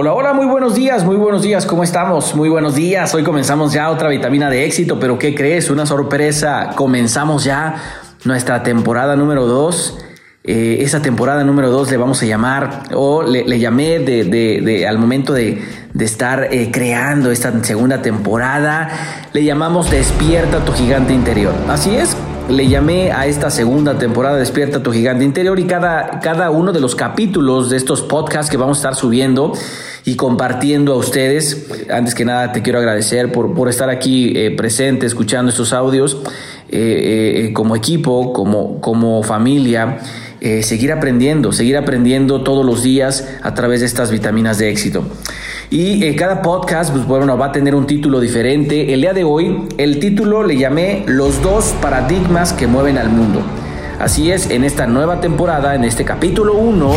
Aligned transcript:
Hola, 0.00 0.12
hola, 0.12 0.32
muy 0.32 0.46
buenos 0.46 0.76
días, 0.76 1.02
muy 1.02 1.16
buenos 1.16 1.42
días, 1.42 1.66
¿cómo 1.66 1.82
estamos? 1.82 2.32
Muy 2.36 2.48
buenos 2.48 2.76
días, 2.76 3.12
hoy 3.16 3.24
comenzamos 3.24 3.72
ya 3.72 3.90
otra 3.90 4.08
vitamina 4.08 4.48
de 4.48 4.64
éxito, 4.64 5.00
pero 5.00 5.18
¿qué 5.18 5.34
crees? 5.34 5.70
Una 5.70 5.86
sorpresa, 5.86 6.70
comenzamos 6.76 7.42
ya 7.42 7.82
nuestra 8.22 8.62
temporada 8.62 9.16
número 9.16 9.46
2. 9.46 9.98
Eh, 10.44 10.76
esa 10.82 11.02
temporada 11.02 11.42
número 11.42 11.70
2 11.70 11.90
le 11.90 11.96
vamos 11.96 12.22
a 12.22 12.26
llamar, 12.26 12.84
o 12.94 13.24
le, 13.24 13.58
llamé 13.58 13.98
de, 13.98 14.86
al 14.88 14.98
momento 14.98 15.32
de, 15.32 15.64
estar 15.98 16.46
eh, 16.52 16.70
creando 16.70 17.32
esta 17.32 17.64
segunda 17.64 18.00
temporada, 18.00 18.90
le 19.32 19.42
llamamos 19.42 19.90
Despierta 19.90 20.64
tu 20.64 20.74
gigante 20.74 21.12
interior. 21.12 21.54
Así 21.68 21.96
es, 21.96 22.16
le 22.48 22.66
llamé 22.66 23.12
a 23.12 23.26
esta 23.26 23.50
segunda 23.50 23.98
temporada 23.98 24.36
Despierta 24.38 24.82
tu 24.82 24.90
gigante 24.92 25.24
interior 25.24 25.58
y 25.58 25.64
cada, 25.64 26.20
cada 26.20 26.50
uno 26.50 26.72
de 26.72 26.80
los 26.80 26.94
capítulos 26.94 27.70
de 27.70 27.76
estos 27.76 28.02
podcasts 28.02 28.50
que 28.50 28.56
vamos 28.56 28.78
a 28.78 28.80
estar 28.80 28.94
subiendo 28.94 29.52
y 30.04 30.16
compartiendo 30.16 30.94
a 30.94 30.96
ustedes. 30.96 31.66
Antes 31.90 32.14
que 32.14 32.24
nada 32.24 32.52
te 32.52 32.62
quiero 32.62 32.78
agradecer 32.78 33.30
por, 33.32 33.54
por 33.54 33.68
estar 33.68 33.90
aquí 33.90 34.32
eh, 34.34 34.50
presente, 34.50 35.04
escuchando 35.06 35.50
estos 35.50 35.72
audios 35.72 36.18
eh, 36.70 37.48
eh, 37.48 37.52
como 37.52 37.76
equipo, 37.76 38.32
como, 38.32 38.80
como 38.80 39.22
familia. 39.22 39.98
seguir 40.62 40.92
aprendiendo, 40.92 41.52
seguir 41.52 41.76
aprendiendo 41.76 42.42
todos 42.42 42.64
los 42.64 42.82
días 42.82 43.28
a 43.42 43.54
través 43.54 43.80
de 43.80 43.86
estas 43.86 44.10
vitaminas 44.10 44.56
de 44.56 44.70
éxito. 44.70 45.04
Y 45.70 46.02
eh, 46.02 46.16
cada 46.16 46.40
podcast, 46.40 46.92
pues 46.92 47.04
bueno, 47.06 47.36
va 47.36 47.46
a 47.46 47.52
tener 47.52 47.74
un 47.74 47.86
título 47.86 48.20
diferente. 48.20 48.94
El 48.94 49.02
día 49.02 49.12
de 49.12 49.24
hoy, 49.24 49.68
el 49.76 50.00
título 50.00 50.42
le 50.42 50.56
llamé 50.56 51.04
Los 51.06 51.42
dos 51.42 51.74
paradigmas 51.82 52.54
que 52.54 52.66
mueven 52.66 52.96
al 52.96 53.10
mundo. 53.10 53.42
Así 54.00 54.32
es, 54.32 54.48
en 54.48 54.64
esta 54.64 54.86
nueva 54.86 55.20
temporada, 55.20 55.74
en 55.74 55.84
este 55.84 56.06
capítulo 56.06 56.54
1, 56.54 56.92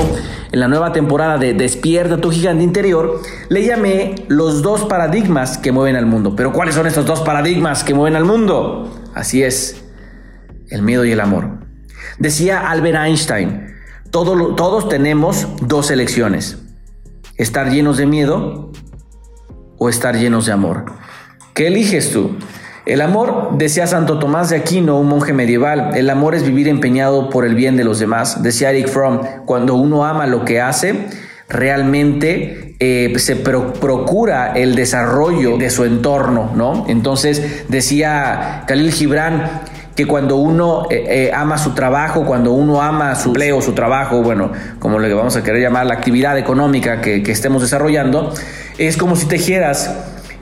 en 0.53 0.59
la 0.59 0.69
nueva 0.69 0.93
temporada 0.93 1.37
de 1.37 1.53
Despierta 1.53 2.21
tu 2.21 2.31
gigante 2.31 2.63
interior, 2.63 3.21
le 3.49 3.65
llamé 3.65 4.15
Los 4.29 4.61
dos 4.61 4.85
paradigmas 4.85 5.57
que 5.57 5.73
mueven 5.73 5.97
al 5.97 6.05
mundo. 6.05 6.33
Pero 6.37 6.53
¿cuáles 6.53 6.73
son 6.73 6.87
estos 6.87 7.05
dos 7.05 7.19
paradigmas 7.19 7.83
que 7.83 7.93
mueven 7.93 8.15
al 8.15 8.23
mundo? 8.23 8.89
Así 9.13 9.43
es, 9.43 9.83
el 10.69 10.81
miedo 10.81 11.03
y 11.03 11.11
el 11.11 11.19
amor. 11.19 11.57
Decía 12.19 12.69
Albert 12.69 12.99
Einstein, 13.05 13.75
todos 14.11 14.87
tenemos 14.87 15.45
dos 15.59 15.91
elecciones 15.91 16.57
¿Estar 17.41 17.71
llenos 17.71 17.97
de 17.97 18.05
miedo 18.05 18.70
o 19.83 19.89
estar 19.89 20.15
llenos 20.15 20.45
de 20.45 20.51
amor? 20.51 20.85
¿Qué 21.55 21.65
eliges 21.65 22.11
tú? 22.11 22.37
El 22.85 23.01
amor, 23.01 23.57
decía 23.57 23.87
Santo 23.87 24.19
Tomás 24.19 24.51
de 24.51 24.57
Aquino, 24.57 24.99
un 24.99 25.07
monje 25.07 25.33
medieval, 25.33 25.89
el 25.95 26.07
amor 26.11 26.35
es 26.35 26.45
vivir 26.45 26.67
empeñado 26.67 27.31
por 27.31 27.45
el 27.45 27.55
bien 27.55 27.77
de 27.77 27.83
los 27.83 27.97
demás. 27.97 28.43
Decía 28.43 28.69
Eric 28.69 28.89
Fromm, 28.89 29.21
cuando 29.47 29.73
uno 29.73 30.05
ama 30.05 30.27
lo 30.27 30.45
que 30.45 30.61
hace, 30.61 31.07
realmente 31.49 32.75
eh, 32.79 33.11
se 33.17 33.35
procura 33.37 34.53
el 34.53 34.75
desarrollo 34.75 35.57
de 35.57 35.71
su 35.71 35.83
entorno, 35.83 36.51
¿no? 36.55 36.85
Entonces 36.87 37.65
decía 37.67 38.65
Khalil 38.67 38.91
Gibran, 38.91 39.61
que 39.95 40.05
cuando 40.05 40.37
uno 40.37 40.87
eh, 40.89 41.05
eh, 41.07 41.31
ama 41.33 41.57
su 41.57 41.71
trabajo, 41.71 42.25
cuando 42.25 42.51
uno 42.53 42.81
ama 42.81 43.15
su 43.15 43.29
empleo, 43.29 43.61
su 43.61 43.73
trabajo, 43.73 44.21
bueno, 44.21 44.51
como 44.79 44.99
le 44.99 45.13
vamos 45.13 45.35
a 45.35 45.43
querer 45.43 45.61
llamar 45.61 45.85
la 45.85 45.95
actividad 45.95 46.37
económica 46.37 47.01
que, 47.01 47.23
que 47.23 47.31
estemos 47.31 47.61
desarrollando, 47.61 48.33
es 48.77 48.97
como 48.97 49.15
si 49.15 49.27
tejieras 49.27 49.93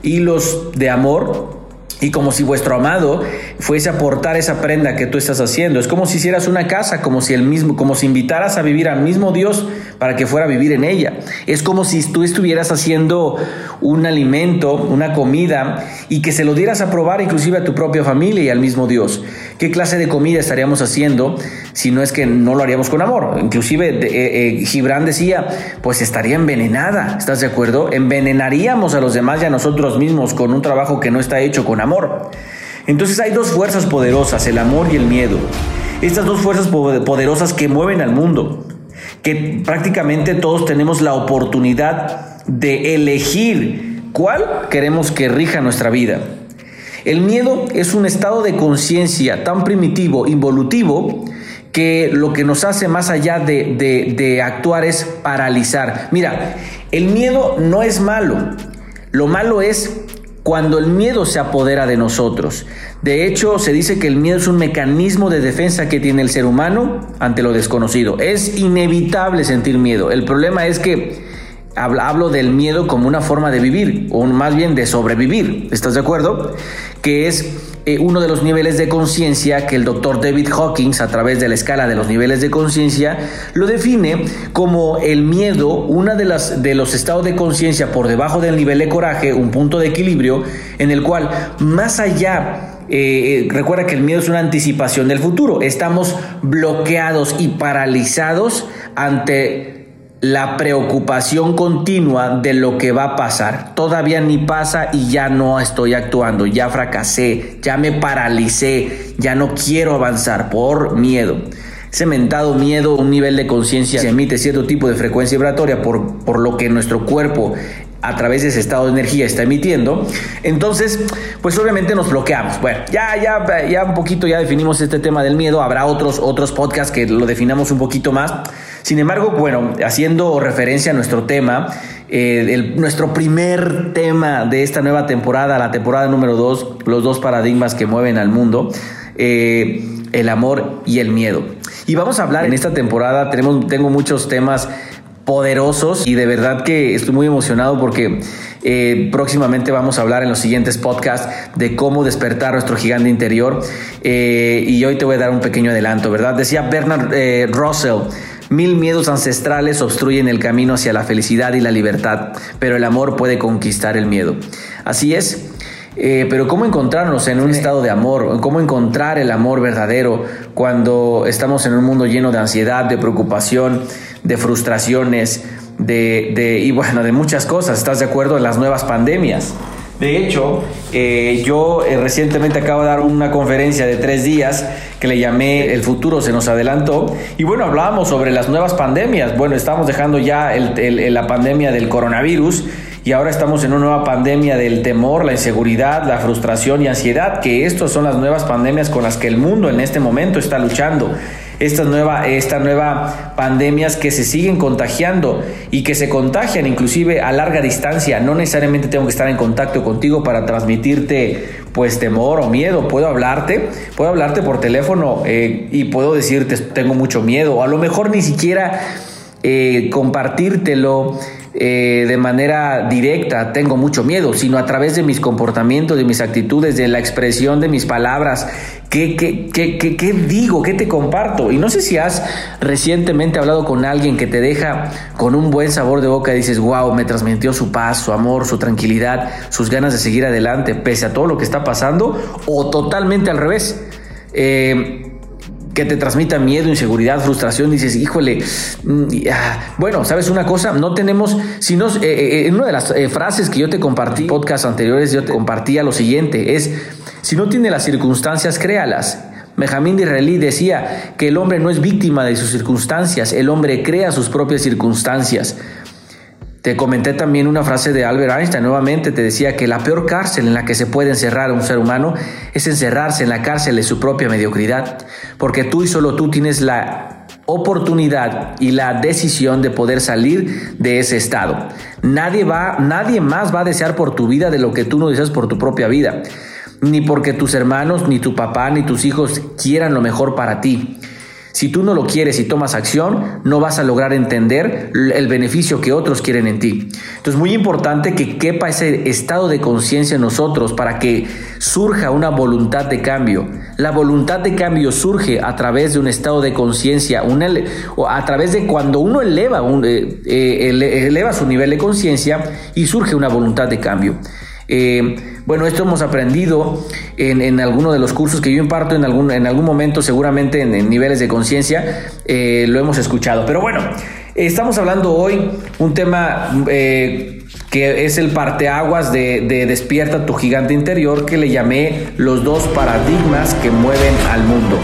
hilos 0.02 0.70
de 0.74 0.90
amor 0.90 1.59
y 2.00 2.10
como 2.10 2.32
si 2.32 2.42
vuestro 2.42 2.76
amado 2.76 3.22
fuese 3.58 3.88
a 3.88 3.92
aportar 3.92 4.36
esa 4.36 4.60
prenda 4.60 4.96
que 4.96 5.06
tú 5.06 5.18
estás 5.18 5.40
haciendo. 5.40 5.80
Es 5.80 5.88
como 5.88 6.06
si 6.06 6.16
hicieras 6.16 6.48
una 6.48 6.66
casa, 6.66 7.02
como 7.02 7.20
si 7.20 7.34
el 7.34 7.42
mismo, 7.42 7.76
como 7.76 7.94
si 7.94 8.06
invitaras 8.06 8.56
a 8.56 8.62
vivir 8.62 8.88
al 8.88 9.02
mismo 9.02 9.32
Dios 9.32 9.68
para 9.98 10.16
que 10.16 10.26
fuera 10.26 10.46
a 10.46 10.48
vivir 10.48 10.72
en 10.72 10.84
ella. 10.84 11.18
Es 11.46 11.62
como 11.62 11.84
si 11.84 12.02
tú 12.10 12.24
estuvieras 12.24 12.72
haciendo 12.72 13.36
un 13.80 14.06
alimento, 14.06 14.74
una 14.74 15.12
comida 15.12 15.86
y 16.08 16.22
que 16.22 16.32
se 16.32 16.44
lo 16.44 16.54
dieras 16.54 16.80
a 16.80 16.90
probar 16.90 17.20
inclusive 17.20 17.58
a 17.58 17.64
tu 17.64 17.74
propia 17.74 18.04
familia 18.04 18.42
y 18.44 18.48
al 18.48 18.60
mismo 18.60 18.86
Dios. 18.86 19.22
¿Qué 19.58 19.70
clase 19.70 19.98
de 19.98 20.08
comida 20.08 20.40
estaríamos 20.40 20.80
haciendo 20.80 21.36
si 21.72 21.90
no 21.90 22.02
es 22.02 22.12
que 22.12 22.24
no 22.24 22.54
lo 22.54 22.62
haríamos 22.62 22.88
con 22.88 23.02
amor? 23.02 23.38
Inclusive 23.40 23.88
eh, 23.88 24.60
eh, 24.60 24.64
Gibran 24.64 25.04
decía, 25.04 25.46
pues 25.82 26.00
estaría 26.00 26.36
envenenada, 26.36 27.16
¿estás 27.18 27.40
de 27.40 27.46
acuerdo? 27.46 27.92
Envenenaríamos 27.92 28.94
a 28.94 29.00
los 29.00 29.12
demás 29.12 29.42
y 29.42 29.44
a 29.44 29.50
nosotros 29.50 29.98
mismos 29.98 30.32
con 30.32 30.54
un 30.54 30.62
trabajo 30.62 30.98
que 30.98 31.10
no 31.10 31.20
está 31.20 31.40
hecho 31.40 31.64
con 31.64 31.80
amor. 31.80 31.89
Entonces 32.86 33.20
hay 33.20 33.32
dos 33.32 33.48
fuerzas 33.48 33.86
poderosas, 33.86 34.46
el 34.46 34.58
amor 34.58 34.88
y 34.92 34.96
el 34.96 35.04
miedo. 35.04 35.38
Estas 36.02 36.24
dos 36.24 36.40
fuerzas 36.40 36.68
poderosas 36.68 37.52
que 37.52 37.68
mueven 37.68 38.00
al 38.00 38.12
mundo, 38.12 38.66
que 39.22 39.62
prácticamente 39.64 40.34
todos 40.34 40.64
tenemos 40.64 41.02
la 41.02 41.14
oportunidad 41.14 42.44
de 42.46 42.94
elegir 42.94 44.02
cuál 44.12 44.68
queremos 44.70 45.10
que 45.10 45.28
rija 45.28 45.60
nuestra 45.60 45.90
vida. 45.90 46.20
El 47.04 47.20
miedo 47.22 47.66
es 47.74 47.94
un 47.94 48.06
estado 48.06 48.42
de 48.42 48.56
conciencia 48.56 49.44
tan 49.44 49.64
primitivo, 49.64 50.26
involutivo, 50.26 51.24
que 51.72 52.10
lo 52.12 52.32
que 52.32 52.44
nos 52.44 52.64
hace 52.64 52.88
más 52.88 53.10
allá 53.10 53.38
de, 53.38 54.14
de, 54.16 54.42
actuar 54.42 54.84
es 54.84 55.04
paralizar. 55.22 56.08
Mira, 56.10 56.56
el 56.90 57.06
miedo 57.06 57.56
no 57.58 57.82
es 57.82 58.00
malo. 58.00 58.56
Lo 59.12 59.26
malo 59.26 59.62
es 59.62 60.00
cuando 60.42 60.78
el 60.78 60.86
miedo 60.86 61.26
se 61.26 61.38
apodera 61.38 61.86
de 61.86 61.96
nosotros. 61.96 62.66
De 63.02 63.26
hecho, 63.26 63.58
se 63.58 63.72
dice 63.72 63.98
que 63.98 64.06
el 64.06 64.16
miedo 64.16 64.38
es 64.38 64.48
un 64.48 64.56
mecanismo 64.56 65.30
de 65.30 65.40
defensa 65.40 65.88
que 65.88 66.00
tiene 66.00 66.22
el 66.22 66.30
ser 66.30 66.46
humano 66.46 67.06
ante 67.18 67.42
lo 67.42 67.52
desconocido. 67.52 68.18
Es 68.18 68.56
inevitable 68.56 69.44
sentir 69.44 69.78
miedo. 69.78 70.10
El 70.10 70.24
problema 70.24 70.66
es 70.66 70.78
que 70.78 71.28
hablo 71.76 72.30
del 72.30 72.50
miedo 72.50 72.86
como 72.86 73.06
una 73.06 73.20
forma 73.20 73.50
de 73.50 73.60
vivir, 73.60 74.08
o 74.10 74.24
más 74.24 74.56
bien 74.56 74.74
de 74.74 74.86
sobrevivir. 74.86 75.68
¿Estás 75.70 75.94
de 75.94 76.00
acuerdo? 76.00 76.56
Que 77.02 77.28
es 77.28 77.69
eh, 77.86 77.98
uno 77.98 78.20
de 78.20 78.28
los 78.28 78.42
niveles 78.42 78.76
de 78.78 78.88
conciencia 78.88 79.66
que 79.66 79.76
el 79.76 79.84
doctor 79.84 80.20
David 80.20 80.48
Hawkins, 80.52 81.00
a 81.00 81.08
través 81.08 81.40
de 81.40 81.48
la 81.48 81.54
escala 81.54 81.86
de 81.86 81.96
los 81.96 82.08
niveles 82.08 82.40
de 82.40 82.50
conciencia, 82.50 83.18
lo 83.54 83.66
define 83.66 84.24
como 84.52 84.98
el 84.98 85.22
miedo, 85.22 85.68
una 85.68 86.14
de, 86.14 86.26
de 86.58 86.74
los 86.74 86.94
estados 86.94 87.24
de 87.24 87.34
conciencia 87.36 87.92
por 87.92 88.08
debajo 88.08 88.40
del 88.40 88.56
nivel 88.56 88.78
de 88.78 88.88
coraje, 88.88 89.32
un 89.32 89.50
punto 89.50 89.78
de 89.78 89.88
equilibrio, 89.88 90.44
en 90.78 90.90
el 90.90 91.02
cual 91.02 91.30
más 91.58 92.00
allá 92.00 92.78
eh, 92.90 93.46
eh, 93.46 93.48
recuerda 93.48 93.86
que 93.86 93.94
el 93.94 94.00
miedo 94.02 94.20
es 94.20 94.28
una 94.28 94.40
anticipación 94.40 95.06
del 95.06 95.20
futuro. 95.20 95.62
Estamos 95.62 96.16
bloqueados 96.42 97.36
y 97.38 97.48
paralizados 97.48 98.66
ante 98.96 99.79
la 100.20 100.58
preocupación 100.58 101.56
continua 101.56 102.40
de 102.42 102.52
lo 102.52 102.76
que 102.76 102.92
va 102.92 103.04
a 103.04 103.16
pasar. 103.16 103.74
Todavía 103.74 104.20
ni 104.20 104.38
pasa 104.38 104.90
y 104.92 105.08
ya 105.10 105.28
no 105.28 105.60
estoy 105.60 105.94
actuando, 105.94 106.46
ya 106.46 106.68
fracasé, 106.68 107.58
ya 107.62 107.76
me 107.78 107.92
paralicé, 107.92 109.14
ya 109.18 109.34
no 109.34 109.54
quiero 109.54 109.94
avanzar 109.94 110.50
por 110.50 110.96
miedo. 110.96 111.38
Ese 111.90 112.06
mentado 112.06 112.54
miedo, 112.54 112.94
un 112.94 113.10
nivel 113.10 113.36
de 113.36 113.46
conciencia, 113.46 114.00
se 114.00 114.10
emite 114.10 114.38
cierto 114.38 114.64
tipo 114.64 114.88
de 114.88 114.94
frecuencia 114.94 115.36
vibratoria 115.36 115.82
por, 115.82 116.18
por 116.24 116.38
lo 116.38 116.56
que 116.56 116.68
nuestro 116.68 117.04
cuerpo 117.04 117.54
a 118.02 118.16
través 118.16 118.42
de 118.42 118.48
ese 118.48 118.60
estado 118.60 118.86
de 118.86 118.92
energía 118.92 119.26
está 119.26 119.42
emitiendo, 119.42 120.06
entonces, 120.42 120.98
pues 121.42 121.58
obviamente 121.58 121.94
nos 121.94 122.10
bloqueamos. 122.10 122.60
Bueno, 122.60 122.80
ya, 122.90 123.16
ya, 123.22 123.66
ya 123.68 123.84
un 123.84 123.94
poquito 123.94 124.26
ya 124.26 124.38
definimos 124.38 124.80
este 124.80 124.98
tema 124.98 125.22
del 125.22 125.36
miedo, 125.36 125.62
habrá 125.62 125.86
otros, 125.86 126.18
otros 126.18 126.52
podcasts 126.52 126.92
que 126.92 127.06
lo 127.06 127.26
definamos 127.26 127.70
un 127.70 127.78
poquito 127.78 128.12
más. 128.12 128.32
Sin 128.82 128.98
embargo, 128.98 129.30
bueno, 129.30 129.74
haciendo 129.84 130.40
referencia 130.40 130.92
a 130.92 130.94
nuestro 130.94 131.24
tema, 131.24 131.68
eh, 132.08 132.74
nuestro 132.76 133.12
primer 133.12 133.92
tema 133.92 134.46
de 134.46 134.62
esta 134.62 134.80
nueva 134.80 135.06
temporada, 135.06 135.58
la 135.58 135.70
temporada 135.70 136.08
número 136.08 136.36
dos, 136.36 136.76
los 136.86 137.02
dos 137.02 137.20
paradigmas 137.20 137.74
que 137.74 137.86
mueven 137.86 138.18
al 138.18 138.28
mundo, 138.28 138.72
eh, 139.16 139.86
el 140.12 140.28
amor 140.28 140.82
y 140.86 141.00
el 141.00 141.10
miedo. 141.10 141.44
Y 141.86 141.94
vamos 141.94 142.18
a 142.18 142.22
hablar 142.22 142.46
en 142.46 142.52
esta 142.52 142.72
temporada, 142.72 143.30
tenemos, 143.30 143.66
tengo 143.66 143.90
muchos 143.90 144.28
temas 144.28 144.68
poderosos 145.30 146.08
y 146.08 146.14
de 146.14 146.26
verdad 146.26 146.64
que 146.64 146.96
estoy 146.96 147.14
muy 147.14 147.28
emocionado 147.28 147.78
porque 147.78 148.18
eh, 148.64 149.10
próximamente 149.12 149.70
vamos 149.70 150.00
a 150.00 150.02
hablar 150.02 150.24
en 150.24 150.28
los 150.28 150.40
siguientes 150.40 150.76
podcasts 150.76 151.28
de 151.54 151.76
cómo 151.76 152.02
despertar 152.02 152.54
nuestro 152.54 152.74
gigante 152.74 153.08
interior 153.08 153.60
y 154.02 154.84
hoy 154.84 154.96
te 154.96 155.04
voy 155.04 155.14
a 155.14 155.18
dar 155.18 155.30
un 155.30 155.38
pequeño 155.38 155.70
adelanto, 155.70 156.10
¿verdad? 156.10 156.34
Decía 156.34 156.62
Bernard 156.62 157.12
Russell, 157.52 158.10
Mil 158.50 158.74
miedos 158.74 159.06
ancestrales 159.06 159.80
obstruyen 159.80 160.26
el 160.26 160.40
camino 160.40 160.74
hacia 160.74 160.92
la 160.92 161.04
felicidad 161.04 161.52
y 161.52 161.60
la 161.60 161.70
libertad, 161.70 162.32
pero 162.58 162.74
el 162.74 162.82
amor 162.82 163.14
puede 163.14 163.38
conquistar 163.38 163.96
el 163.96 164.06
miedo. 164.06 164.34
Así 164.84 165.14
es. 165.14 165.50
Eh, 166.02 166.26
pero 166.30 166.48
¿cómo 166.48 166.64
encontrarnos 166.64 167.28
en 167.28 167.40
un 167.40 167.50
estado 167.50 167.82
de 167.82 167.90
amor? 167.90 168.40
¿Cómo 168.40 168.60
encontrar 168.60 169.18
el 169.18 169.30
amor 169.30 169.60
verdadero 169.60 170.24
cuando 170.54 171.24
estamos 171.26 171.66
en 171.66 171.74
un 171.74 171.84
mundo 171.84 172.06
lleno 172.06 172.32
de 172.32 172.38
ansiedad, 172.38 172.86
de 172.86 172.96
preocupación, 172.96 173.82
de 174.22 174.36
frustraciones, 174.36 175.44
de, 175.78 176.60
y 176.62 176.70
bueno, 176.70 177.02
de 177.02 177.12
muchas 177.12 177.46
cosas? 177.46 177.78
¿Estás 177.78 178.00
de 178.00 178.06
acuerdo 178.06 178.36
en 178.36 178.42
las 178.42 178.58
nuevas 178.58 178.84
pandemias? 178.84 179.54
De 180.00 180.16
hecho, 180.16 180.62
eh, 180.94 181.42
yo 181.44 181.84
eh, 181.84 181.98
recientemente 181.98 182.58
acabo 182.58 182.80
de 182.80 182.88
dar 182.88 183.00
una 183.00 183.30
conferencia 183.30 183.84
de 183.84 183.96
tres 183.96 184.24
días 184.24 184.66
que 184.98 185.06
le 185.06 185.18
llamé 185.18 185.74
El 185.74 185.82
futuro 185.82 186.22
se 186.22 186.32
nos 186.32 186.48
adelantó. 186.48 187.14
Y 187.36 187.44
bueno, 187.44 187.66
hablábamos 187.66 188.08
sobre 188.08 188.30
las 188.30 188.48
nuevas 188.48 188.72
pandemias. 188.72 189.36
Bueno, 189.36 189.56
estamos 189.56 189.86
dejando 189.86 190.18
ya 190.18 190.54
la 190.56 191.26
pandemia 191.26 191.70
del 191.70 191.90
coronavirus 191.90 192.64
y 193.04 193.12
ahora 193.12 193.28
estamos 193.28 193.62
en 193.64 193.74
una 193.74 193.86
nueva 193.86 194.04
pandemia 194.04 194.56
del 194.56 194.80
temor, 194.80 195.26
la 195.26 195.32
inseguridad, 195.32 196.06
la 196.06 196.18
frustración 196.18 196.82
y 196.82 196.88
ansiedad, 196.88 197.40
que 197.40 197.66
estas 197.66 197.90
son 197.90 198.04
las 198.04 198.16
nuevas 198.16 198.44
pandemias 198.44 198.88
con 198.88 199.02
las 199.02 199.18
que 199.18 199.26
el 199.26 199.36
mundo 199.36 199.68
en 199.68 199.80
este 199.80 200.00
momento 200.00 200.38
está 200.38 200.58
luchando 200.58 201.14
estas 201.60 201.86
nueva, 201.86 202.26
esta 202.26 202.58
nueva 202.58 203.34
pandemias 203.36 203.96
que 203.96 204.10
se 204.10 204.24
siguen 204.24 204.56
contagiando 204.56 205.42
y 205.70 205.82
que 205.82 205.94
se 205.94 206.08
contagian 206.08 206.66
inclusive 206.66 207.20
a 207.20 207.32
larga 207.32 207.60
distancia. 207.60 208.18
No 208.18 208.34
necesariamente 208.34 208.88
tengo 208.88 209.04
que 209.04 209.10
estar 209.10 209.28
en 209.28 209.36
contacto 209.36 209.84
contigo 209.84 210.24
para 210.24 210.46
transmitirte 210.46 211.48
pues 211.72 211.98
temor 211.98 212.40
o 212.40 212.48
miedo. 212.48 212.88
Puedo 212.88 213.06
hablarte, 213.06 213.68
puedo 213.94 214.10
hablarte 214.10 214.42
por 214.42 214.58
teléfono 214.60 215.22
eh, 215.26 215.68
y 215.70 215.84
puedo 215.84 216.14
decirte 216.14 216.56
tengo 216.56 216.94
mucho 216.94 217.22
miedo 217.22 217.56
o 217.56 217.62
a 217.62 217.66
lo 217.66 217.76
mejor 217.76 218.10
ni 218.10 218.22
siquiera 218.22 218.80
eh, 219.42 219.88
compartírtelo 219.90 221.18
eh, 221.52 222.04
de 222.06 222.16
manera 222.16 222.86
directa, 222.88 223.52
tengo 223.52 223.76
mucho 223.76 224.04
miedo, 224.04 224.34
sino 224.34 224.56
a 224.56 224.66
través 224.66 224.94
de 224.94 225.02
mis 225.02 225.18
comportamientos, 225.18 225.96
de 225.96 226.04
mis 226.04 226.20
actitudes, 226.20 226.76
de 226.76 226.86
la 226.86 227.00
expresión 227.00 227.58
de 227.60 227.68
mis 227.68 227.86
palabras. 227.86 228.46
¿Qué, 228.88 229.48
digo? 230.28 230.62
¿Qué 230.62 230.74
te 230.74 230.86
comparto? 230.86 231.50
Y 231.50 231.58
no 231.58 231.68
sé 231.68 231.80
si 231.80 231.96
has 231.96 232.22
recientemente 232.60 233.38
hablado 233.38 233.64
con 233.64 233.84
alguien 233.84 234.16
que 234.16 234.26
te 234.26 234.40
deja 234.40 234.90
con 235.16 235.34
un 235.34 235.50
buen 235.50 235.72
sabor 235.72 236.02
de 236.02 236.08
boca 236.08 236.32
y 236.32 236.36
dices, 236.36 236.58
wow, 236.60 236.94
me 236.94 237.04
transmitió 237.04 237.52
su 237.52 237.72
paz, 237.72 237.98
su 237.98 238.12
amor, 238.12 238.46
su 238.46 238.58
tranquilidad, 238.58 239.30
sus 239.48 239.70
ganas 239.70 239.92
de 239.92 239.98
seguir 239.98 240.26
adelante, 240.26 240.74
pese 240.74 241.06
a 241.06 241.12
todo 241.12 241.26
lo 241.26 241.36
que 241.36 241.44
está 241.44 241.64
pasando, 241.64 242.40
o 242.46 242.70
totalmente 242.70 243.30
al 243.30 243.38
revés. 243.38 243.82
Eh, 244.32 245.09
que 245.74 245.84
te 245.84 245.96
transmita 245.96 246.38
miedo, 246.38 246.68
inseguridad, 246.68 247.20
frustración, 247.20 247.70
dices, 247.70 247.94
híjole, 247.96 248.42
mm, 248.82 249.04
ah, 249.32 249.74
bueno, 249.78 250.04
¿sabes 250.04 250.28
una 250.28 250.44
cosa? 250.44 250.72
No 250.72 250.94
tenemos, 250.94 251.36
si 251.60 251.76
no, 251.76 251.88
eh, 251.88 251.98
eh, 252.02 252.46
en 252.46 252.54
una 252.54 252.66
de 252.66 252.72
las 252.72 252.90
eh, 252.90 253.08
frases 253.08 253.48
que 253.50 253.60
yo 253.60 253.70
te 253.70 253.78
compartí, 253.78 254.24
podcast 254.24 254.64
anteriores, 254.64 255.12
yo 255.12 255.24
te 255.24 255.32
compartía 255.32 255.82
lo 255.82 255.92
siguiente, 255.92 256.56
es, 256.56 256.72
si 257.22 257.36
no 257.36 257.48
tiene 257.48 257.70
las 257.70 257.84
circunstancias, 257.84 258.58
créalas. 258.58 259.24
Benjamín 259.56 259.96
de 259.96 260.06
decía 260.38 261.12
que 261.18 261.28
el 261.28 261.36
hombre 261.36 261.58
no 261.58 261.68
es 261.68 261.80
víctima 261.80 262.24
de 262.24 262.34
sus 262.34 262.50
circunstancias, 262.50 263.32
el 263.32 263.50
hombre 263.50 263.82
crea 263.82 264.10
sus 264.10 264.30
propias 264.30 264.62
circunstancias. 264.62 265.56
Te 266.62 266.76
comenté 266.76 267.14
también 267.14 267.46
una 267.46 267.62
frase 267.62 267.94
de 267.94 268.04
Albert 268.04 268.38
Einstein, 268.38 268.62
nuevamente 268.62 269.12
te 269.12 269.22
decía 269.22 269.56
que 269.56 269.66
la 269.66 269.78
peor 269.78 270.04
cárcel 270.04 270.46
en 270.46 270.52
la 270.52 270.66
que 270.66 270.74
se 270.74 270.84
puede 270.84 271.08
encerrar 271.08 271.48
a 271.48 271.54
un 271.54 271.62
ser 271.62 271.78
humano 271.78 272.12
es 272.52 272.66
encerrarse 272.66 273.22
en 273.22 273.30
la 273.30 273.40
cárcel 273.40 273.76
de 273.76 273.82
su 273.82 273.98
propia 273.98 274.28
mediocridad, 274.28 274.98
porque 275.38 275.64
tú 275.64 275.82
y 275.82 275.88
solo 275.88 276.16
tú 276.16 276.30
tienes 276.30 276.60
la 276.60 277.26
oportunidad 277.46 278.60
y 278.60 278.72
la 278.72 279.00
decisión 279.00 279.62
de 279.62 279.70
poder 279.70 280.02
salir 280.02 280.76
de 280.78 280.98
ese 280.98 281.16
estado. 281.16 281.68
Nadie 282.02 282.44
va, 282.44 282.76
nadie 282.78 283.22
más 283.22 283.54
va 283.54 283.60
a 283.60 283.64
desear 283.64 283.96
por 283.96 284.14
tu 284.14 284.28
vida 284.28 284.50
de 284.50 284.58
lo 284.58 284.74
que 284.74 284.84
tú 284.84 284.98
no 284.98 285.08
deseas 285.08 285.30
por 285.30 285.48
tu 285.48 285.56
propia 285.56 285.88
vida, 285.88 286.22
ni 286.82 287.00
porque 287.00 287.32
tus 287.32 287.54
hermanos, 287.54 288.06
ni 288.06 288.18
tu 288.18 288.34
papá, 288.34 288.68
ni 288.68 288.82
tus 288.82 289.06
hijos 289.06 289.40
quieran 289.60 289.94
lo 289.94 290.02
mejor 290.02 290.34
para 290.34 290.60
ti. 290.60 290.98
Si 291.52 291.68
tú 291.68 291.82
no 291.82 291.94
lo 291.94 292.06
quieres 292.06 292.38
y 292.38 292.44
tomas 292.44 292.74
acción, 292.74 293.40
no 293.44 293.60
vas 293.60 293.78
a 293.78 293.82
lograr 293.82 294.12
entender 294.12 294.92
el 294.94 295.28
beneficio 295.28 295.80
que 295.80 295.92
otros 295.92 296.22
quieren 296.22 296.46
en 296.46 296.58
ti. 296.58 296.88
Entonces, 297.16 297.38
muy 297.38 297.52
importante 297.52 298.14
que 298.14 298.38
quepa 298.38 298.68
ese 298.68 299.08
estado 299.08 299.48
de 299.48 299.60
conciencia 299.60 300.14
en 300.14 300.20
nosotros 300.20 300.72
para 300.72 300.98
que 300.98 301.26
surja 301.58 302.10
una 302.10 302.30
voluntad 302.30 302.86
de 302.86 303.02
cambio. 303.02 303.48
La 303.76 303.90
voluntad 303.90 304.40
de 304.40 304.54
cambio 304.54 304.92
surge 304.92 305.40
a 305.40 305.56
través 305.56 305.94
de 305.94 305.98
un 305.98 306.08
estado 306.08 306.40
de 306.40 306.52
conciencia, 306.52 307.22
a 308.08 308.24
través 308.24 308.52
de 308.52 308.66
cuando 308.66 309.00
uno 309.00 309.20
eleva, 309.20 309.60
eh, 309.84 310.20
eh, 310.24 311.06
eleva 311.06 311.32
su 311.32 311.46
nivel 311.46 311.70
de 311.70 311.78
conciencia 311.78 312.42
y 312.74 312.86
surge 312.86 313.14
una 313.14 313.28
voluntad 313.28 313.68
de 313.68 313.80
cambio. 313.80 314.16
Eh, 314.72 315.16
bueno, 315.46 315.66
esto 315.66 315.82
hemos 315.82 316.00
aprendido 316.00 316.86
en, 317.16 317.58
alguno 317.58 317.92
de 317.92 317.98
los 317.98 318.12
cursos 318.12 318.40
que 318.40 318.54
yo 318.54 318.62
imparto 318.62 318.94
en 318.94 319.04
algún, 319.04 319.32
en 319.32 319.48
algún 319.48 319.64
momento, 319.64 320.00
seguramente 320.00 320.60
en, 320.60 320.88
niveles 320.88 321.18
de 321.18 321.26
conciencia, 321.26 322.06
eh, 322.24 322.66
lo 322.68 322.78
hemos 322.78 322.96
escuchado. 322.96 323.44
Pero 323.46 323.60
bueno, 323.60 323.80
estamos 324.36 324.78
hablando 324.78 325.12
hoy 325.12 325.50
un 325.80 325.92
tema 325.92 326.64
eh, 326.68 327.42
que 327.68 328.04
es 328.04 328.16
el 328.16 328.30
parteaguas 328.30 329.12
de, 329.12 329.40
de 329.40 329.66
Despierta 329.66 330.24
tu 330.24 330.34
gigante 330.34 330.72
interior, 330.72 331.26
que 331.26 331.36
le 331.36 331.48
llamé 331.48 332.04
los 332.16 332.44
dos 332.44 332.68
paradigmas 332.68 333.54
que 333.54 333.72
mueven 333.72 334.14
al 334.30 334.44
mundo. 334.44 334.78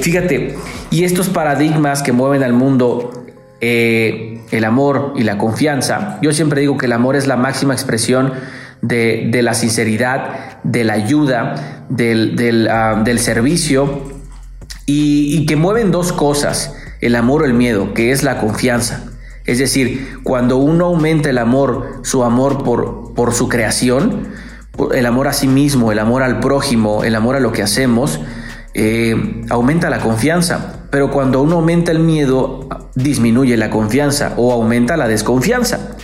fíjate, 0.00 0.56
y 0.90 1.04
estos 1.04 1.28
paradigmas 1.28 2.02
que 2.02 2.10
mueven 2.10 2.42
al 2.42 2.54
mundo 2.54 3.12
el 3.60 4.64
amor 4.64 5.12
y 5.16 5.22
la 5.22 5.36
confianza. 5.38 6.18
Yo 6.22 6.32
siempre 6.32 6.62
digo 6.62 6.76
que 6.78 6.86
el 6.86 6.92
amor 6.92 7.14
es 7.14 7.26
la 7.26 7.36
máxima 7.36 7.74
expresión 7.74 8.32
de, 8.82 9.40
la 9.42 9.54
sinceridad, 9.54 10.60
de 10.62 10.84
la 10.84 10.94
ayuda, 10.94 11.86
del, 11.88 12.68
ah, 12.70 13.02
servicio 13.18 14.12
y, 14.86 15.46
que 15.46 15.56
mueven 15.56 15.90
dos 15.90 16.12
cosas, 16.12 16.74
el 17.00 17.16
amor 17.16 17.42
o 17.42 17.44
el 17.46 17.54
miedo, 17.54 17.94
que 17.94 18.12
es 18.12 18.22
la 18.22 18.38
confianza. 18.38 19.04
Es 19.46 19.58
decir, 19.58 20.18
cuando 20.22 20.58
uno 20.58 20.86
aumenta 20.86 21.30
el 21.30 21.38
amor, 21.38 22.00
su 22.02 22.24
amor 22.24 22.62
por, 22.62 23.14
por 23.14 23.32
su 23.32 23.48
creación, 23.48 24.28
el 24.94 25.06
amor 25.06 25.28
a 25.28 25.32
sí 25.32 25.48
mismo, 25.48 25.92
el 25.92 25.98
amor 25.98 26.22
al 26.22 26.40
prójimo, 26.40 27.04
el 27.04 27.14
amor 27.14 27.36
a 27.36 27.40
lo 27.40 27.52
que 27.52 27.62
hacemos, 27.62 28.20
eh, 28.74 29.44
aumenta 29.50 29.90
la 29.90 29.98
confianza. 29.98 30.86
Pero 30.90 31.10
cuando 31.10 31.42
uno 31.42 31.56
aumenta 31.56 31.92
el 31.92 32.00
miedo, 32.00 32.68
disminuye 32.94 33.56
la 33.56 33.70
confianza 33.70 34.34
o 34.36 34.52
aumenta 34.52 34.96
la 34.96 35.08
desconfianza. 35.08 35.96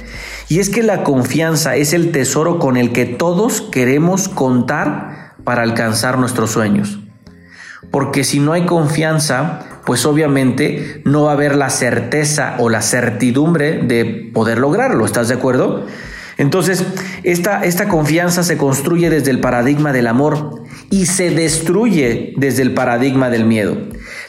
Y 0.49 0.61
es 0.61 0.71
que 0.71 0.83
la 0.83 1.03
confianza 1.03 1.77
es 1.77 1.93
el 1.93 2.13
tesoro 2.13 2.59
con 2.59 2.77
el 2.77 2.93
que 2.93 3.05
todos 3.05 3.63
queremos 3.63 4.29
contar 4.29 5.35
para 5.45 5.63
alcanzar 5.63 6.19
nuestros 6.19 6.51
sueños. 6.51 7.01
Porque 7.91 8.25
si 8.25 8.39
no 8.39 8.53
hay 8.53 8.65
confianza, 8.67 9.61
pues 9.85 10.07
obviamente 10.07 11.03
no 11.05 11.25
va 11.25 11.31
a 11.31 11.35
haber 11.35 11.57
la 11.57 11.71
certeza 11.71 12.57
o 12.59 12.69
la 12.69 12.83
certidumbre 12.83 13.83
de 13.83 14.31
poder 14.33 14.59
lograrlo. 14.59 15.05
¿Estás 15.05 15.29
de 15.29 15.35
acuerdo? 15.35 15.87
Entonces, 16.39 16.85
esta, 17.23 17.65
esta 17.65 17.89
confianza 17.89 18.43
se 18.43 18.59
construye 18.59 19.09
desde 19.09 19.31
el 19.31 19.41
paradigma 19.41 19.93
del 19.93 20.07
amor 20.07 20.63
y 20.91 21.07
se 21.07 21.31
destruye 21.31 22.35
desde 22.37 22.63
el 22.63 22.75
paradigma 22.75 23.31
del 23.31 23.47
miedo. 23.47 23.77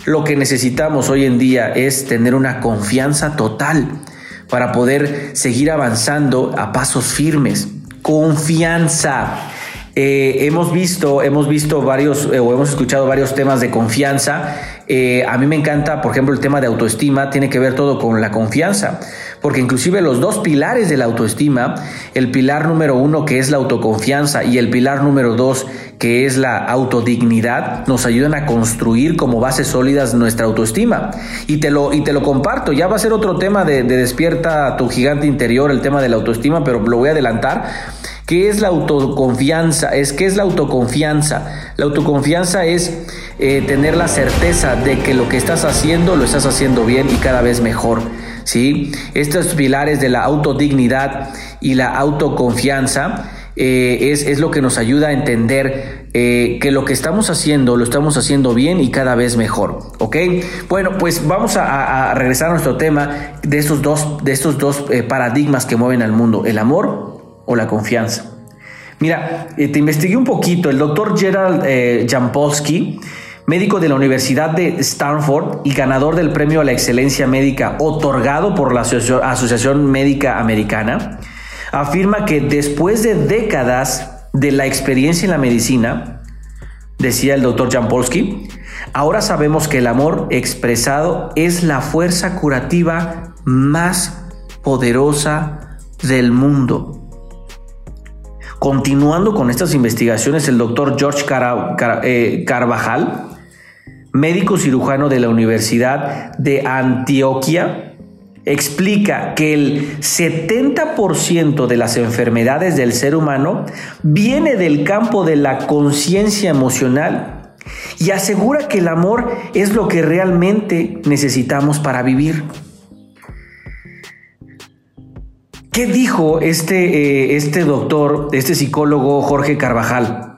Lo 0.06 0.24
que 0.24 0.36
necesitamos 0.36 1.10
hoy 1.10 1.26
en 1.26 1.38
día 1.38 1.68
es 1.70 2.06
tener 2.06 2.34
una 2.34 2.62
confianza 2.62 3.36
total 3.36 4.00
para 4.50 4.72
poder 4.72 5.32
seguir 5.34 5.72
avanzando 5.72 6.54
a 6.58 6.72
pasos 6.72 7.06
firmes. 7.06 7.68
Confianza. 8.02 9.52
Eh, 10.00 10.46
hemos 10.46 10.72
visto, 10.72 11.24
hemos 11.24 11.48
visto 11.48 11.82
varios 11.82 12.30
eh, 12.32 12.40
o 12.40 12.54
hemos 12.54 12.70
escuchado 12.70 13.08
varios 13.08 13.34
temas 13.34 13.60
de 13.60 13.72
confianza. 13.72 14.56
Eh, 14.88 15.26
a 15.28 15.40
mí 15.40 15.48
me 15.48 15.56
encanta, 15.56 16.02
por 16.02 16.12
ejemplo, 16.12 16.36
el 16.36 16.40
tema 16.40 16.62
de 16.62 16.68
autoestima 16.68 17.32
tiene 17.32 17.50
que 17.50 17.58
ver 17.58 17.74
todo 17.74 17.98
con 17.98 18.22
la 18.22 18.30
confianza, 18.30 19.00
porque 19.42 19.60
inclusive 19.60 20.02
los 20.02 20.20
dos 20.20 20.40
pilares 20.40 20.90
de 20.90 20.98
la 20.98 21.06
autoestima, 21.06 21.76
el 22.14 22.32
pilar 22.32 22.68
número 22.68 22.96
uno 22.96 23.26
que 23.26 23.40
es 23.40 23.50
la 23.50 23.58
autoconfianza 23.58 24.44
y 24.44 24.58
el 24.58 24.70
pilar 24.70 25.04
número 25.04 25.36
dos 25.36 25.66
que 26.00 26.26
es 26.26 26.38
la 26.38 26.58
autodignidad, 26.58 27.88
nos 27.88 28.06
ayudan 28.06 28.36
a 28.36 28.46
construir 28.46 29.18
como 29.18 29.40
bases 29.40 29.68
sólidas 29.68 30.14
nuestra 30.14 30.46
autoestima. 30.46 31.12
Y 31.48 31.58
te 31.58 31.72
lo, 31.72 31.92
y 31.94 32.02
te 32.04 32.14
lo 32.14 32.22
comparto, 32.22 32.72
ya 32.72 32.88
va 32.88 32.98
a 32.98 33.00
ser 33.00 33.14
otro 33.14 33.38
tema 33.38 33.66
de, 33.66 33.84
de 33.84 33.98
despierta 33.98 34.78
tu 34.78 34.90
gigante 34.90 35.26
interior, 35.26 35.72
el 35.72 35.82
tema 35.82 36.02
de 36.02 36.10
la 36.10 36.18
autoestima, 36.18 36.64
pero 36.64 36.80
lo 36.80 36.98
voy 36.98 37.10
a 37.10 37.12
adelantar 37.14 37.66
¿Qué 38.28 38.50
es 38.50 38.60
la 38.60 38.68
autoconfianza? 38.68 39.96
Es 39.96 40.12
qué 40.12 40.26
es 40.26 40.36
la 40.36 40.44
autoconfianza. 40.44 41.72
La 41.78 41.86
autoconfianza 41.86 42.66
es 42.66 42.92
eh, 43.40 43.64
tener 43.66 43.96
la 43.96 44.10
certeza 44.10 44.76
de 44.76 45.00
que 45.00 45.14
lo 45.14 45.30
que 45.30 45.38
estás 45.38 45.64
haciendo 45.64 46.18
lo 46.18 46.26
estás 46.26 46.46
haciendo 46.46 46.84
bien 46.84 47.08
y 47.10 47.16
cada 47.20 47.42
vez 47.42 47.62
mejor. 47.62 48.02
¿Sí? 48.48 48.92
Estos 49.14 49.48
pilares 49.56 50.00
de 50.00 50.10
la 50.10 50.24
autodignidad 50.24 51.30
y 51.60 51.76
la 51.76 51.96
autoconfianza 51.96 53.32
eh, 53.56 54.12
es, 54.12 54.40
lo 54.40 54.52
que 54.52 54.62
nos 54.62 54.78
ayuda 54.78 55.10
a 55.10 55.12
entender 55.12 56.08
eh, 56.14 56.58
que 56.62 56.72
lo 56.72 56.86
que 56.86 56.94
estamos 56.94 57.30
haciendo 57.30 57.76
lo 57.76 57.84
estamos 57.84 58.16
haciendo 58.16 58.54
bien 58.54 58.80
y 58.80 58.90
cada 58.90 59.16
vez 59.16 59.36
mejor. 59.36 59.80
¿Ok? 60.00 60.16
Bueno, 60.70 60.98
pues 60.98 61.28
vamos 61.28 61.58
a, 61.58 62.14
regresar 62.14 62.50
a 62.50 62.52
nuestro 62.52 62.78
tema 62.78 63.34
de 63.44 63.58
estos 63.58 63.82
dos, 63.82 64.24
de 64.24 64.32
estos 64.32 64.58
dos 64.58 64.86
paradigmas 65.10 65.66
que 65.66 65.76
mueven 65.76 66.02
al 66.02 66.14
mundo: 66.14 66.46
el 66.46 66.58
amor 66.60 67.44
o 67.46 67.56
la 67.56 67.68
confianza. 67.68 68.38
Mira, 69.00 69.50
eh, 69.58 69.68
te 69.68 69.80
investigué 69.80 70.18
un 70.18 70.24
poquito. 70.24 70.70
El 70.70 70.78
doctor 70.80 71.18
Gerald 71.18 71.64
eh, 71.66 72.08
Jampolsky, 72.10 73.00
médico 73.48 73.80
de 73.80 73.88
la 73.88 73.96
Universidad 73.96 74.50
de 74.50 74.76
Stanford 74.80 75.62
y 75.64 75.74
ganador 75.74 76.16
del 76.16 76.34
premio 76.34 76.60
a 76.60 76.66
la 76.66 76.74
excelencia 76.74 77.28
médica 77.28 77.78
otorgado 77.80 78.54
por 78.56 78.74
la 78.74 78.82
Asociación 78.82 79.90
Médica 79.90 80.42
Americana, 80.42 81.22
afirma 81.72 82.26
que 82.26 82.42
después 82.42 83.04
de 83.04 83.16
décadas 83.16 84.28
de 84.34 84.52
la 84.52 84.66
experiencia 84.66 85.26
en 85.26 85.32
la 85.32 85.38
medicina, 85.38 86.24
decía 87.00 87.36
el 87.36 87.42
doctor 87.42 87.72
Jampolsky, 87.72 88.50
ahora 88.92 89.22
sabemos 89.22 89.70
que 89.70 89.78
el 89.78 89.88
amor 89.88 90.28
expresado 90.30 91.32
es 91.38 91.64
la 91.64 91.80
fuerza 91.80 92.36
curativa 92.36 93.34
más 93.46 94.26
poderosa 94.62 95.78
del 96.04 96.34
mundo. 96.34 96.98
Continuando 98.60 99.34
con 99.34 99.50
estas 99.50 99.74
investigaciones, 99.74 100.50
el 100.50 100.58
doctor 100.58 100.98
George 101.00 101.24
eh, 102.04 102.44
Carvajal, 102.46 103.27
médico 104.20 104.58
cirujano 104.58 105.10
de 105.10 105.20
la 105.20 105.30
Universidad 105.30 106.36
de 106.38 106.66
Antioquia, 106.66 107.94
explica 108.46 109.36
que 109.36 109.54
el 109.54 110.00
70% 110.00 111.68
de 111.68 111.78
las 111.78 111.98
enfermedades 111.98 112.78
del 112.78 112.94
ser 112.94 113.16
humano 113.16 113.66
viene 114.04 114.56
del 114.56 114.86
campo 114.86 115.26
de 115.26 115.36
la 115.36 115.68
conciencia 115.68 116.50
emocional 116.50 117.56
y 118.00 118.12
asegura 118.12 118.70
que 118.70 118.80
el 118.80 118.88
amor 118.88 119.32
es 119.54 119.74
lo 119.74 119.90
que 119.90 120.02
realmente 120.02 121.02
necesitamos 121.06 121.80
para 121.80 122.04
vivir. 122.04 122.44
¿Qué 125.72 125.86
dijo 125.86 126.40
este, 126.40 127.34
eh, 127.34 127.36
este 127.36 127.66
doctor, 127.66 128.30
este 128.32 128.56
psicólogo 128.56 129.22
Jorge 129.22 129.58
Carvajal? 129.58 130.38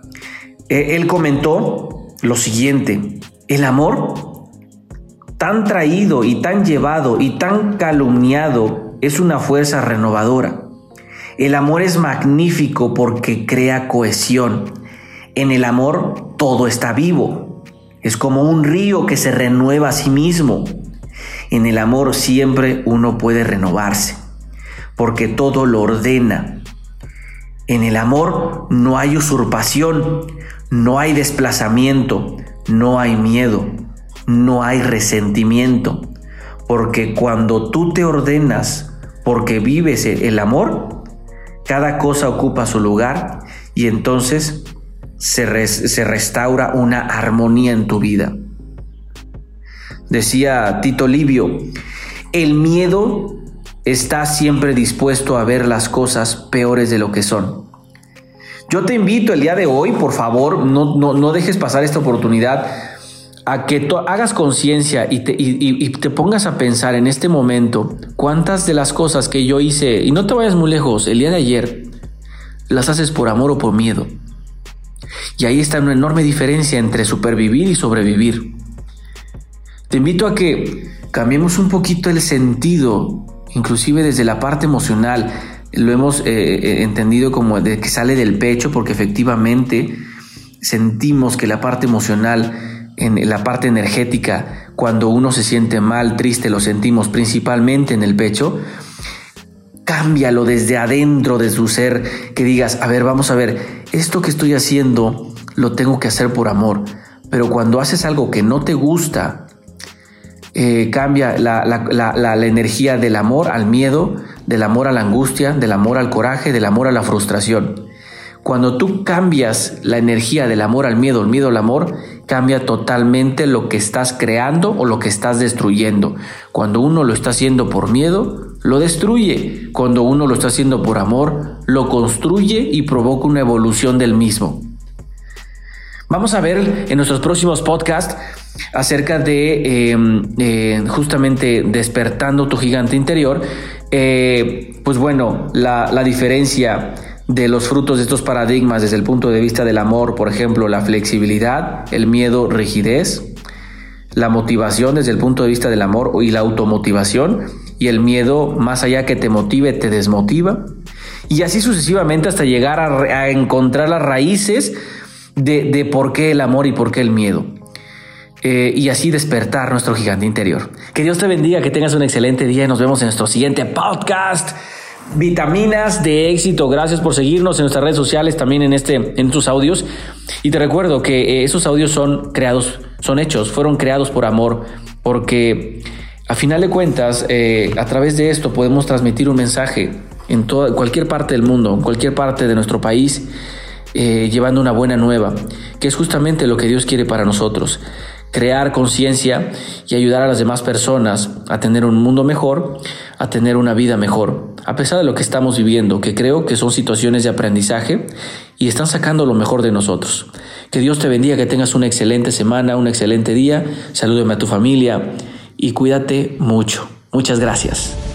Eh, 0.67 0.95
él 0.95 1.07
comentó 1.07 2.07
lo 2.21 2.35
siguiente, 2.35 3.18
el 3.49 3.65
amor 3.65 4.13
tan 5.39 5.63
traído 5.63 6.23
y 6.23 6.39
tan 6.39 6.63
llevado 6.65 7.19
y 7.19 7.39
tan 7.39 7.77
calumniado 7.77 8.95
es 9.01 9.19
una 9.19 9.39
fuerza 9.39 9.81
renovadora. 9.81 10.65
El 11.39 11.55
amor 11.55 11.81
es 11.81 11.97
magnífico 11.97 12.93
porque 12.93 13.47
crea 13.47 13.87
cohesión. 13.87 14.65
En 15.33 15.51
el 15.51 15.63
amor 15.63 16.35
todo 16.37 16.67
está 16.67 16.93
vivo. 16.93 17.63
Es 18.03 18.17
como 18.17 18.43
un 18.43 18.63
río 18.63 19.07
que 19.07 19.17
se 19.17 19.31
renueva 19.31 19.89
a 19.89 19.93
sí 19.93 20.11
mismo. 20.11 20.65
En 21.49 21.65
el 21.65 21.79
amor 21.79 22.13
siempre 22.13 22.83
uno 22.85 23.17
puede 23.17 23.43
renovarse 23.43 24.15
porque 24.95 25.27
todo 25.27 25.65
lo 25.65 25.81
ordena. 25.81 26.61
En 27.65 27.81
el 27.83 27.97
amor 27.97 28.67
no 28.69 28.99
hay 28.99 29.17
usurpación, 29.17 30.27
no 30.69 30.99
hay 30.99 31.13
desplazamiento, 31.13 32.37
no 32.69 32.99
hay 32.99 33.15
miedo, 33.15 33.65
no 34.27 34.63
hay 34.63 34.81
resentimiento, 34.81 36.01
porque 36.67 37.13
cuando 37.13 37.71
tú 37.71 37.93
te 37.93 38.03
ordenas, 38.03 38.93
porque 39.23 39.59
vives 39.59 40.05
el 40.05 40.39
amor, 40.39 41.03
cada 41.65 41.97
cosa 41.97 42.29
ocupa 42.29 42.65
su 42.65 42.79
lugar 42.79 43.39
y 43.75 43.87
entonces 43.87 44.63
se, 45.17 45.67
se 45.67 46.03
restaura 46.03 46.73
una 46.73 47.01
armonía 47.01 47.71
en 47.71 47.87
tu 47.87 47.99
vida. 47.99 48.35
Decía 50.09 50.81
Tito 50.81 51.07
Livio, 51.07 51.59
el 52.31 52.55
miedo 52.55 53.35
está 53.85 54.25
siempre 54.25 54.73
dispuesto 54.73 55.37
a 55.37 55.43
ver 55.43 55.67
las 55.67 55.89
cosas 55.89 56.35
peores 56.35 56.89
de 56.89 56.97
lo 56.97 57.11
que 57.11 57.21
son. 57.23 57.68
Yo 58.69 58.85
te 58.85 58.93
invito 58.93 59.33
el 59.33 59.41
día 59.41 59.55
de 59.55 59.65
hoy, 59.65 59.91
por 59.93 60.13
favor, 60.13 60.59
no, 60.59 60.95
no, 60.95 61.31
dejes 61.31 61.57
pasar 61.57 61.83
esta 61.83 61.99
oportunidad 61.99 62.67
a 63.45 63.65
que 63.65 63.87
hagas 64.07 64.33
conciencia 64.33 65.07
y 65.09 65.23
te, 65.23 65.35
y 65.37 65.89
te 65.89 66.09
pongas 66.11 66.45
a 66.45 66.57
pensar 66.57 66.93
en 66.93 67.07
este 67.07 67.29
momento 67.29 67.97
cuántas 68.15 68.67
de 68.67 68.75
las 68.75 68.93
cosas 68.93 69.27
que 69.27 69.45
yo 69.45 69.59
hice, 69.59 70.03
y 70.03 70.11
no 70.11 70.27
te 70.27 70.35
vayas 70.35 70.53
muy 70.53 70.69
lejos, 70.69 71.07
el 71.07 71.19
día 71.19 71.31
de 71.31 71.37
ayer, 71.37 71.83
las 72.67 72.89
haces 72.89 73.09
por 73.09 73.27
amor 73.27 73.49
o 73.49 73.57
por 73.57 73.73
miedo. 73.73 74.05
Y 75.39 75.45
ahí 75.45 75.59
está 75.59 75.79
una 75.79 75.93
enorme 75.93 76.21
diferencia 76.21 76.77
entre 76.77 77.05
supervivir 77.05 77.67
y 77.67 77.75
sobrevivir. 77.75 78.55
Te 79.87 79.97
invito 79.97 80.27
a 80.27 80.35
que 80.35 80.91
cambiemos 81.09 81.57
un 81.57 81.69
poquito 81.69 82.11
el 82.11 82.21
sentido 82.21 83.25
inclusive 83.55 84.03
desde 84.03 84.23
la 84.23 84.39
parte 84.39 84.65
emocional, 84.65 85.31
lo 85.71 85.91
hemos 85.91 86.21
eh, 86.21 86.25
eh, 86.25 86.83
entendido 86.83 87.31
como 87.31 87.61
de 87.61 87.79
que 87.79 87.89
sale 87.89 88.15
del 88.15 88.37
pecho 88.37 88.71
porque 88.71 88.91
efectivamente 88.91 89.97
sentimos 90.61 91.37
que 91.37 91.47
la 91.47 91.61
parte 91.61 91.85
emocional, 91.85 92.93
en 92.97 93.29
la 93.29 93.43
parte 93.43 93.67
energética, 93.67 94.71
cuando 94.75 95.09
uno 95.09 95.31
se 95.31 95.43
siente 95.43 95.79
mal, 95.79 96.15
triste, 96.15 96.49
lo 96.49 96.59
sentimos 96.59 97.07
principalmente 97.07 97.93
en 97.93 98.03
el 98.03 98.15
pecho. 98.15 98.59
Cámbialo 99.85 100.45
desde 100.45 100.77
adentro 100.77 101.37
de 101.37 101.49
su 101.49 101.67
ser, 101.67 102.33
que 102.35 102.43
digas, 102.43 102.79
a 102.81 102.87
ver, 102.87 103.03
vamos 103.03 103.31
a 103.31 103.35
ver, 103.35 103.83
esto 103.91 104.21
que 104.21 104.29
estoy 104.29 104.53
haciendo 104.53 105.33
lo 105.55 105.73
tengo 105.73 105.99
que 105.99 106.07
hacer 106.07 106.31
por 106.31 106.47
amor, 106.47 106.83
pero 107.29 107.49
cuando 107.49 107.79
haces 107.79 108.05
algo 108.05 108.31
que 108.31 108.43
no 108.43 108.63
te 108.63 108.73
gusta, 108.73 109.47
eh, 110.53 110.89
cambia 110.91 111.37
la, 111.37 112.45
energía 112.45 112.97
del 112.97 113.15
amor 113.15 113.49
al 113.49 113.65
miedo, 113.65 114.15
del 114.49 114.63
amor 114.63 114.87
a 114.87 114.91
la 114.91 115.01
angustia, 115.01 115.53
del 115.53 115.71
amor 115.71 115.99
al 115.99 116.09
coraje, 116.09 116.51
del 116.51 116.65
amor 116.65 116.87
a 116.87 116.91
la 116.91 117.03
frustración. 117.03 117.85
Cuando 118.41 118.77
tú 118.77 119.03
cambias 119.03 119.77
la 119.83 119.99
energía 119.99 120.47
del 120.47 120.61
amor 120.61 120.87
al 120.87 120.95
miedo, 120.95 121.21
el 121.21 121.27
miedo 121.27 121.49
al 121.49 121.57
amor, 121.57 121.93
cambia 122.25 122.65
totalmente 122.65 123.45
lo 123.45 123.69
que 123.69 123.77
estás 123.77 124.11
creando 124.11 124.71
o 124.71 124.85
lo 124.85 124.97
que 124.97 125.07
estás 125.07 125.39
destruyendo. 125.39 126.15
Cuando 126.51 126.79
uno 126.79 127.03
lo 127.03 127.13
está 127.13 127.29
haciendo 127.29 127.69
por 127.69 127.91
miedo, 127.91 128.55
lo 128.63 128.79
destruye. 128.79 129.69
Cuando 129.71 130.01
uno 130.01 130.25
lo 130.25 130.33
está 130.33 130.47
haciendo 130.47 130.81
por 130.81 130.97
amor, 130.97 131.57
lo 131.67 131.87
construye 131.87 132.67
y 132.71 132.81
provoca 132.81 133.27
una 133.27 133.41
evolución 133.41 133.99
del 133.99 134.15
mismo. 134.15 134.63
Vamos 136.07 136.33
a 136.33 136.41
ver 136.41 136.87
en 136.89 136.97
nuestros 136.97 137.19
próximos 137.19 137.61
podcasts 137.61 138.15
acerca 138.73 139.19
de 139.19 139.91
em, 139.91 140.23
eh, 140.39 140.83
justamente 140.87 141.63
despertando 141.63 142.47
tu 142.47 142.57
gigante 142.57 142.95
interior. 142.95 143.41
Eh, 143.91 144.79
pues 144.83 144.97
bueno, 144.97 145.47
la, 145.53 145.91
la 145.91 146.03
diferencia 146.03 146.93
de 147.27 147.47
los 147.47 147.67
frutos 147.67 147.97
de 147.97 148.03
estos 148.03 148.21
paradigmas 148.21 148.81
desde 148.81 148.95
el 148.95 149.03
punto 149.03 149.29
de 149.29 149.39
vista 149.39 149.63
del 149.63 149.77
amor, 149.77 150.15
por 150.15 150.29
ejemplo, 150.29 150.67
la 150.67 150.81
flexibilidad, 150.81 151.85
el 151.93 152.07
miedo, 152.07 152.49
rigidez, 152.49 153.23
la 154.13 154.29
motivación 154.29 154.95
desde 154.95 155.11
el 155.11 155.17
punto 155.17 155.43
de 155.43 155.49
vista 155.49 155.69
del 155.69 155.81
amor 155.81 156.11
y 156.23 156.31
la 156.31 156.39
automotivación, 156.39 157.45
y 157.77 157.87
el 157.87 157.99
miedo, 157.99 158.51
más 158.51 158.83
allá 158.83 159.05
que 159.05 159.15
te 159.15 159.29
motive, 159.29 159.73
te 159.73 159.89
desmotiva, 159.89 160.65
y 161.29 161.43
así 161.43 161.61
sucesivamente 161.61 162.27
hasta 162.27 162.43
llegar 162.43 162.79
a 162.79 163.29
encontrar 163.29 163.87
las 163.89 164.01
raíces 164.01 164.73
de, 165.35 165.85
por 165.85 166.13
qué 166.13 166.31
el 166.31 166.41
amor 166.41 166.67
y 166.67 166.71
por 166.71 166.91
qué 166.91 167.01
el 167.01 167.11
miedo. 167.11 167.45
Eh, 168.41 168.71
y 168.73 168.87
así 168.87 169.11
despertar 169.11 169.71
nuestro 169.71 169.93
gigante 169.95 170.25
interior. 170.25 170.69
Que 170.93 171.03
Dios 171.03 171.17
te 171.17 171.27
bendiga, 171.27 171.61
que 171.61 171.71
tengas 171.71 171.93
un 171.93 172.03
excelente 172.03 172.45
día 172.45 172.63
y 172.63 172.67
nos 172.67 172.79
vemos 172.79 173.01
en 173.01 173.07
nuestro 173.07 173.27
siguiente 173.27 173.65
podcast. 173.65 174.55
Vitaminas 175.15 176.03
de 176.03 176.31
éxito. 176.31 176.69
Gracias 176.69 177.01
por 177.01 177.13
seguirnos 177.13 177.59
en 177.59 177.63
nuestras 177.63 177.83
redes 177.83 177.97
sociales, 177.97 178.37
también 178.37 178.61
en 178.61 178.71
este, 178.71 178.95
en 178.95 179.29
tus 179.29 179.49
audios. 179.49 179.83
Y 180.41 180.51
te 180.51 180.59
recuerdo 180.59 181.01
que 181.01 181.41
eh, 181.41 181.43
esos 181.43 181.67
audios 181.67 181.91
son 181.91 182.31
creados, 182.31 182.79
son 183.01 183.19
hechos, 183.19 183.51
fueron 183.51 183.75
creados 183.75 184.09
por 184.09 184.23
amor, 184.23 184.65
porque 185.03 185.83
a 186.29 186.35
final 186.35 186.61
de 186.61 186.69
cuentas, 186.69 187.25
eh, 187.27 187.73
a 187.77 187.85
través 187.85 188.15
de 188.15 188.29
esto 188.29 188.53
podemos 188.53 188.85
transmitir 188.85 189.27
un 189.27 189.35
mensaje 189.35 189.91
en 190.29 190.43
toda, 190.47 190.73
cualquier 190.73 191.09
parte 191.09 191.33
del 191.33 191.41
mundo, 191.41 191.73
en 191.73 191.81
cualquier 191.81 192.15
parte 192.15 192.47
de 192.47 192.55
nuestro 192.55 192.79
país 192.79 193.27
llevando 193.91 194.61
una 194.61 194.71
buena 194.71 194.95
nueva, 194.95 195.33
que 195.79 195.87
es 195.87 195.95
justamente 195.95 196.45
lo 196.45 196.55
que 196.57 196.67
Dios 196.67 196.85
quiere 196.85 197.05
para 197.05 197.25
nosotros. 197.25 197.79
Crear 198.31 198.71
conciencia 198.71 199.51
y 199.87 199.95
ayudar 199.95 200.21
a 200.21 200.27
las 200.27 200.39
demás 200.39 200.61
personas 200.61 201.29
a 201.47 201.59
tener 201.59 201.85
un 201.85 201.95
mundo 201.95 202.23
mejor, 202.23 202.79
a 203.17 203.29
tener 203.29 203.57
una 203.57 203.73
vida 203.73 203.97
mejor, 203.97 204.55
a 204.65 204.75
pesar 204.75 204.99
de 204.99 205.03
lo 205.03 205.15
que 205.15 205.23
estamos 205.23 205.57
viviendo, 205.57 205.99
que 205.99 206.13
creo 206.13 206.45
que 206.45 206.55
son 206.55 206.71
situaciones 206.71 207.23
de 207.23 207.29
aprendizaje 207.29 208.05
y 208.57 208.67
están 208.67 208.87
sacando 208.87 209.25
lo 209.25 209.33
mejor 209.33 209.61
de 209.61 209.71
nosotros. 209.71 210.27
Que 210.69 210.79
Dios 210.79 210.99
te 210.99 211.07
bendiga, 211.07 211.35
que 211.37 211.47
tengas 211.47 211.73
una 211.73 211.87
excelente 211.87 212.31
semana, 212.31 212.77
un 212.77 212.87
excelente 212.87 213.33
día, 213.33 213.65
salúdeme 213.93 214.35
a 214.35 214.37
tu 214.37 214.45
familia 214.45 215.13
y 215.57 215.71
cuídate 215.71 216.35
mucho. 216.39 216.87
Muchas 217.11 217.39
gracias. 217.39 218.08